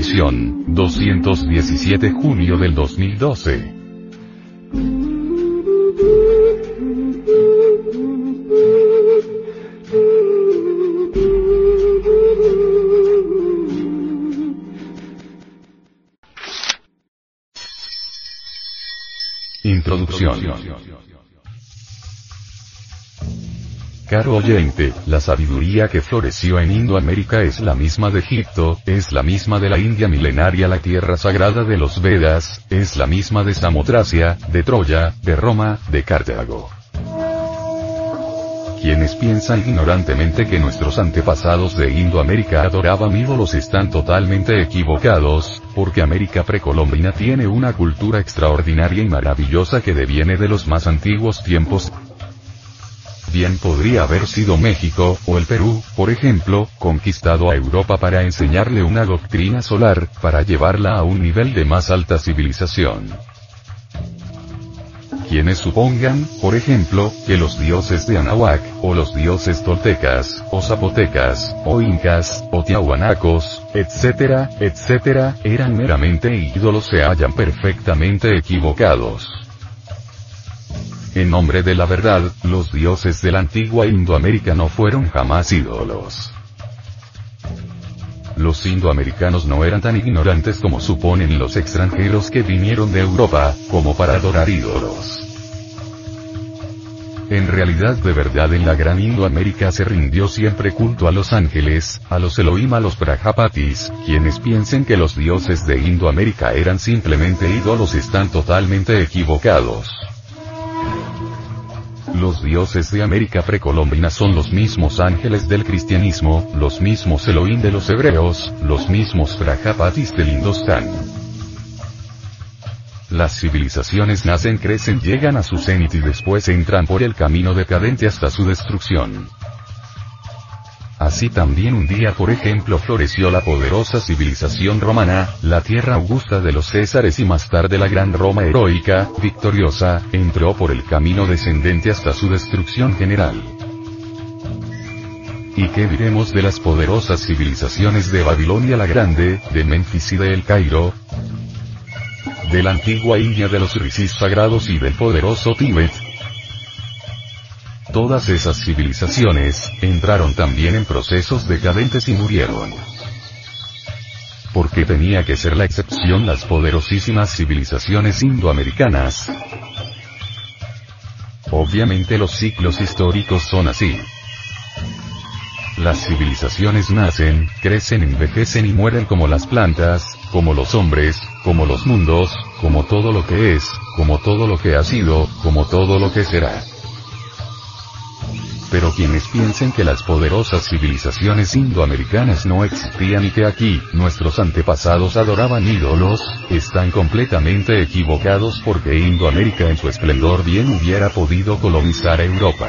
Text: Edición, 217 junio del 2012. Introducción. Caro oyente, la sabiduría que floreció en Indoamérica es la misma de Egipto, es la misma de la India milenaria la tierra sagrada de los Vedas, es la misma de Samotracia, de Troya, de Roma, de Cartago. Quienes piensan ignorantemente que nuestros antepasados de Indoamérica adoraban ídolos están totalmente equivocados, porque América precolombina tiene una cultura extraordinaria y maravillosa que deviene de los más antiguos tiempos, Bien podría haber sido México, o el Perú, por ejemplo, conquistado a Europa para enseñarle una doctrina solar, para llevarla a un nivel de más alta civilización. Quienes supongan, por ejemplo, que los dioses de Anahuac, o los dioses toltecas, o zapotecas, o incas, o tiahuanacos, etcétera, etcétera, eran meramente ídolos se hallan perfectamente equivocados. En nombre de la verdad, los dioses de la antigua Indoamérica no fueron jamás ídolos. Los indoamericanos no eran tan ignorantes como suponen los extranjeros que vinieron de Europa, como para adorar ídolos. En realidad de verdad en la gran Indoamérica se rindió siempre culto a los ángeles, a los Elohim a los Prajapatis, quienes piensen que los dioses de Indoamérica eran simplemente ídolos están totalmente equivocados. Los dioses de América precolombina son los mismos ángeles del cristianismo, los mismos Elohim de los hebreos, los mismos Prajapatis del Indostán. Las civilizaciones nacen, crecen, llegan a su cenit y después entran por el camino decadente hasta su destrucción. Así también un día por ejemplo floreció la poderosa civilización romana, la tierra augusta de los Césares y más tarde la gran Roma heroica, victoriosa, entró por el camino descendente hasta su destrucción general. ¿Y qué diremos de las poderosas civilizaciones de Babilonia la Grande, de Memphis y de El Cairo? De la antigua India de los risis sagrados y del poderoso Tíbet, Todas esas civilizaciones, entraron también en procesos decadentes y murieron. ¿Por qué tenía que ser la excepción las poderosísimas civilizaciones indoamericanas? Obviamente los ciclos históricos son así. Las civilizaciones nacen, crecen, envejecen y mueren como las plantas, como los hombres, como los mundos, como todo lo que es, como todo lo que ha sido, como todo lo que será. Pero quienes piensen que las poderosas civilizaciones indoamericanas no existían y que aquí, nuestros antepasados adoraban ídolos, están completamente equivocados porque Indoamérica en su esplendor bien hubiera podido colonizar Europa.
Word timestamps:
Edición, 0.00 0.74
217 0.74 2.10
junio 2.12 2.56
del 2.56 2.74
2012. 2.74 3.74
Introducción. 19.64 20.40
Caro 24.10 24.34
oyente, 24.34 24.92
la 25.06 25.20
sabiduría 25.20 25.86
que 25.86 26.00
floreció 26.00 26.58
en 26.58 26.72
Indoamérica 26.72 27.42
es 27.42 27.60
la 27.60 27.76
misma 27.76 28.10
de 28.10 28.18
Egipto, 28.18 28.76
es 28.84 29.12
la 29.12 29.22
misma 29.22 29.60
de 29.60 29.70
la 29.70 29.78
India 29.78 30.08
milenaria 30.08 30.66
la 30.66 30.78
tierra 30.78 31.16
sagrada 31.16 31.62
de 31.62 31.76
los 31.76 32.02
Vedas, 32.02 32.66
es 32.70 32.96
la 32.96 33.06
misma 33.06 33.44
de 33.44 33.54
Samotracia, 33.54 34.36
de 34.48 34.64
Troya, 34.64 35.14
de 35.22 35.36
Roma, 35.36 35.78
de 35.92 36.02
Cartago. 36.02 36.70
Quienes 38.82 39.14
piensan 39.14 39.60
ignorantemente 39.60 40.44
que 40.48 40.58
nuestros 40.58 40.98
antepasados 40.98 41.76
de 41.76 41.92
Indoamérica 41.92 42.62
adoraban 42.62 43.16
ídolos 43.16 43.54
están 43.54 43.90
totalmente 43.90 44.60
equivocados, 44.60 45.62
porque 45.76 46.02
América 46.02 46.42
precolombina 46.42 47.12
tiene 47.12 47.46
una 47.46 47.74
cultura 47.74 48.18
extraordinaria 48.18 49.04
y 49.04 49.08
maravillosa 49.08 49.80
que 49.82 49.94
deviene 49.94 50.36
de 50.36 50.48
los 50.48 50.66
más 50.66 50.88
antiguos 50.88 51.44
tiempos, 51.44 51.92
Bien 53.32 53.58
podría 53.58 54.02
haber 54.02 54.26
sido 54.26 54.56
México, 54.56 55.16
o 55.26 55.38
el 55.38 55.46
Perú, 55.46 55.82
por 55.94 56.10
ejemplo, 56.10 56.68
conquistado 56.78 57.50
a 57.50 57.54
Europa 57.54 57.96
para 57.96 58.22
enseñarle 58.22 58.82
una 58.82 59.04
doctrina 59.04 59.62
solar, 59.62 60.08
para 60.20 60.42
llevarla 60.42 60.96
a 60.96 61.04
un 61.04 61.22
nivel 61.22 61.54
de 61.54 61.64
más 61.64 61.90
alta 61.90 62.18
civilización. 62.18 63.08
Quienes 65.28 65.58
supongan, 65.58 66.26
por 66.42 66.56
ejemplo, 66.56 67.12
que 67.24 67.36
los 67.36 67.56
dioses 67.60 68.04
de 68.08 68.18
Anahuac, 68.18 68.60
o 68.82 68.94
los 68.96 69.14
dioses 69.14 69.62
toltecas, 69.62 70.42
o 70.50 70.60
zapotecas, 70.60 71.54
o 71.64 71.80
incas, 71.80 72.42
o 72.50 72.64
tiahuanacos, 72.64 73.62
etcétera, 73.74 74.50
etcétera, 74.58 75.36
eran 75.44 75.76
meramente 75.76 76.34
ídolos 76.34 76.86
se 76.86 77.04
hallan 77.04 77.32
perfectamente 77.32 78.36
equivocados. 78.36 79.49
En 81.14 81.28
nombre 81.28 81.62
de 81.62 81.74
la 81.74 81.86
verdad, 81.86 82.22
los 82.44 82.72
dioses 82.72 83.20
de 83.20 83.32
la 83.32 83.40
antigua 83.40 83.86
Indoamérica 83.86 84.54
no 84.54 84.68
fueron 84.68 85.08
jamás 85.08 85.50
ídolos. 85.50 86.32
Los 88.36 88.64
indoamericanos 88.64 89.44
no 89.44 89.64
eran 89.64 89.80
tan 89.80 89.96
ignorantes 89.96 90.60
como 90.60 90.80
suponen 90.80 91.38
los 91.38 91.56
extranjeros 91.56 92.30
que 92.30 92.42
vinieron 92.42 92.92
de 92.92 93.00
Europa, 93.00 93.54
como 93.70 93.96
para 93.96 94.14
adorar 94.14 94.48
ídolos. 94.48 95.18
En 97.28 97.48
realidad 97.48 97.96
de 97.96 98.12
verdad 98.12 98.54
en 98.54 98.64
la 98.64 98.74
gran 98.74 99.00
Indoamérica 99.00 99.70
se 99.72 99.84
rindió 99.84 100.26
siempre 100.26 100.72
culto 100.72 101.06
a 101.06 101.12
los 101.12 101.32
ángeles, 101.32 102.00
a 102.08 102.18
los 102.18 102.38
Elohim 102.38 102.72
a 102.74 102.80
los 102.80 102.96
Prajapatis, 102.96 103.92
quienes 104.06 104.40
piensen 104.40 104.84
que 104.84 104.96
los 104.96 105.16
dioses 105.16 105.66
de 105.66 105.78
Indoamérica 105.78 106.54
eran 106.54 106.78
simplemente 106.78 107.48
ídolos 107.48 107.94
están 107.94 108.30
totalmente 108.30 109.00
equivocados. 109.02 110.09
Los 112.14 112.42
dioses 112.42 112.90
de 112.90 113.02
América 113.02 113.42
precolombina 113.42 114.10
son 114.10 114.34
los 114.34 114.52
mismos 114.52 115.00
ángeles 115.00 115.48
del 115.48 115.64
cristianismo, 115.64 116.50
los 116.56 116.80
mismos 116.80 117.26
Elohim 117.28 117.62
de 117.62 117.70
los 117.70 117.88
hebreos, 117.88 118.52
los 118.62 118.88
mismos 118.88 119.36
Prajapatis 119.36 120.14
del 120.16 120.28
Indostán. 120.28 120.86
Las 123.10 123.40
civilizaciones 123.40 124.24
nacen, 124.24 124.58
crecen, 124.58 125.00
llegan 125.00 125.36
a 125.36 125.42
su 125.42 125.58
cenit 125.58 125.94
y 125.94 126.00
después 126.00 126.48
entran 126.48 126.86
por 126.86 127.02
el 127.02 127.14
camino 127.14 127.54
decadente 127.54 128.06
hasta 128.06 128.30
su 128.30 128.44
destrucción. 128.44 129.28
Así 131.00 131.30
también 131.30 131.72
un 131.72 131.86
día 131.86 132.12
por 132.12 132.28
ejemplo 132.28 132.76
floreció 132.76 133.30
la 133.30 133.40
poderosa 133.40 134.00
civilización 134.00 134.82
romana, 134.82 135.30
la 135.40 135.62
tierra 135.62 135.94
augusta 135.94 136.42
de 136.42 136.52
los 136.52 136.66
Césares 136.66 137.18
y 137.18 137.24
más 137.24 137.48
tarde 137.48 137.78
la 137.78 137.88
gran 137.88 138.12
Roma 138.12 138.44
heroica, 138.44 139.08
victoriosa, 139.22 140.02
entró 140.12 140.54
por 140.54 140.70
el 140.70 140.84
camino 140.84 141.26
descendente 141.26 141.90
hasta 141.90 142.12
su 142.12 142.28
destrucción 142.28 142.96
general. 142.96 143.42
¿Y 145.56 145.68
qué 145.68 145.88
diremos 145.88 146.34
de 146.34 146.42
las 146.42 146.60
poderosas 146.60 147.26
civilizaciones 147.26 148.12
de 148.12 148.22
Babilonia 148.22 148.76
la 148.76 148.86
Grande, 148.86 149.40
de 149.54 149.64
Memphis 149.64 150.12
y 150.12 150.16
de 150.18 150.34
El 150.34 150.44
Cairo? 150.44 150.92
De 152.52 152.62
la 152.62 152.72
antigua 152.72 153.18
India 153.18 153.48
de 153.48 153.58
los 153.58 153.74
risis 153.74 154.12
sagrados 154.12 154.68
y 154.68 154.78
del 154.78 154.92
poderoso 154.92 155.54
Tíbet, 155.54 156.09
Todas 157.92 158.28
esas 158.28 158.64
civilizaciones, 158.64 159.68
entraron 159.82 160.34
también 160.34 160.76
en 160.76 160.84
procesos 160.84 161.48
decadentes 161.48 162.08
y 162.08 162.12
murieron. 162.12 162.72
¿Por 164.52 164.70
qué 164.70 164.84
tenía 164.84 165.24
que 165.24 165.36
ser 165.36 165.56
la 165.56 165.64
excepción 165.64 166.24
las 166.24 166.44
poderosísimas 166.44 167.34
civilizaciones 167.34 168.22
indoamericanas? 168.22 169.32
Obviamente 171.50 172.16
los 172.16 172.30
ciclos 172.30 172.80
históricos 172.80 173.42
son 173.42 173.66
así. 173.66 173.98
Las 175.76 176.06
civilizaciones 176.06 176.90
nacen, 176.90 177.48
crecen, 177.60 178.04
envejecen 178.04 178.66
y 178.66 178.72
mueren 178.72 179.04
como 179.04 179.26
las 179.26 179.48
plantas, 179.48 180.04
como 180.30 180.54
los 180.54 180.76
hombres, 180.76 181.20
como 181.42 181.66
los 181.66 181.86
mundos, 181.86 182.36
como 182.60 182.84
todo 182.84 183.10
lo 183.10 183.26
que 183.26 183.54
es, 183.54 183.68
como 183.96 184.18
todo 184.18 184.46
lo 184.46 184.58
que 184.58 184.76
ha 184.76 184.84
sido, 184.84 185.28
como 185.42 185.66
todo 185.66 185.98
lo 185.98 186.12
que 186.12 186.24
será. 186.24 186.62
Pero 188.70 188.92
quienes 188.92 189.26
piensen 189.28 189.72
que 189.72 189.84
las 189.84 190.02
poderosas 190.02 190.68
civilizaciones 190.68 191.56
indoamericanas 191.56 192.46
no 192.46 192.64
existían 192.64 193.24
y 193.24 193.30
que 193.30 193.44
aquí, 193.44 193.82
nuestros 193.92 194.38
antepasados 194.38 195.16
adoraban 195.16 195.66
ídolos, 195.66 196.20
están 196.50 196.90
completamente 196.90 197.82
equivocados 197.82 198.62
porque 198.64 198.98
Indoamérica 198.98 199.68
en 199.68 199.76
su 199.76 199.88
esplendor 199.88 200.44
bien 200.44 200.68
hubiera 200.72 201.10
podido 201.10 201.58
colonizar 201.58 202.20
Europa. 202.20 202.68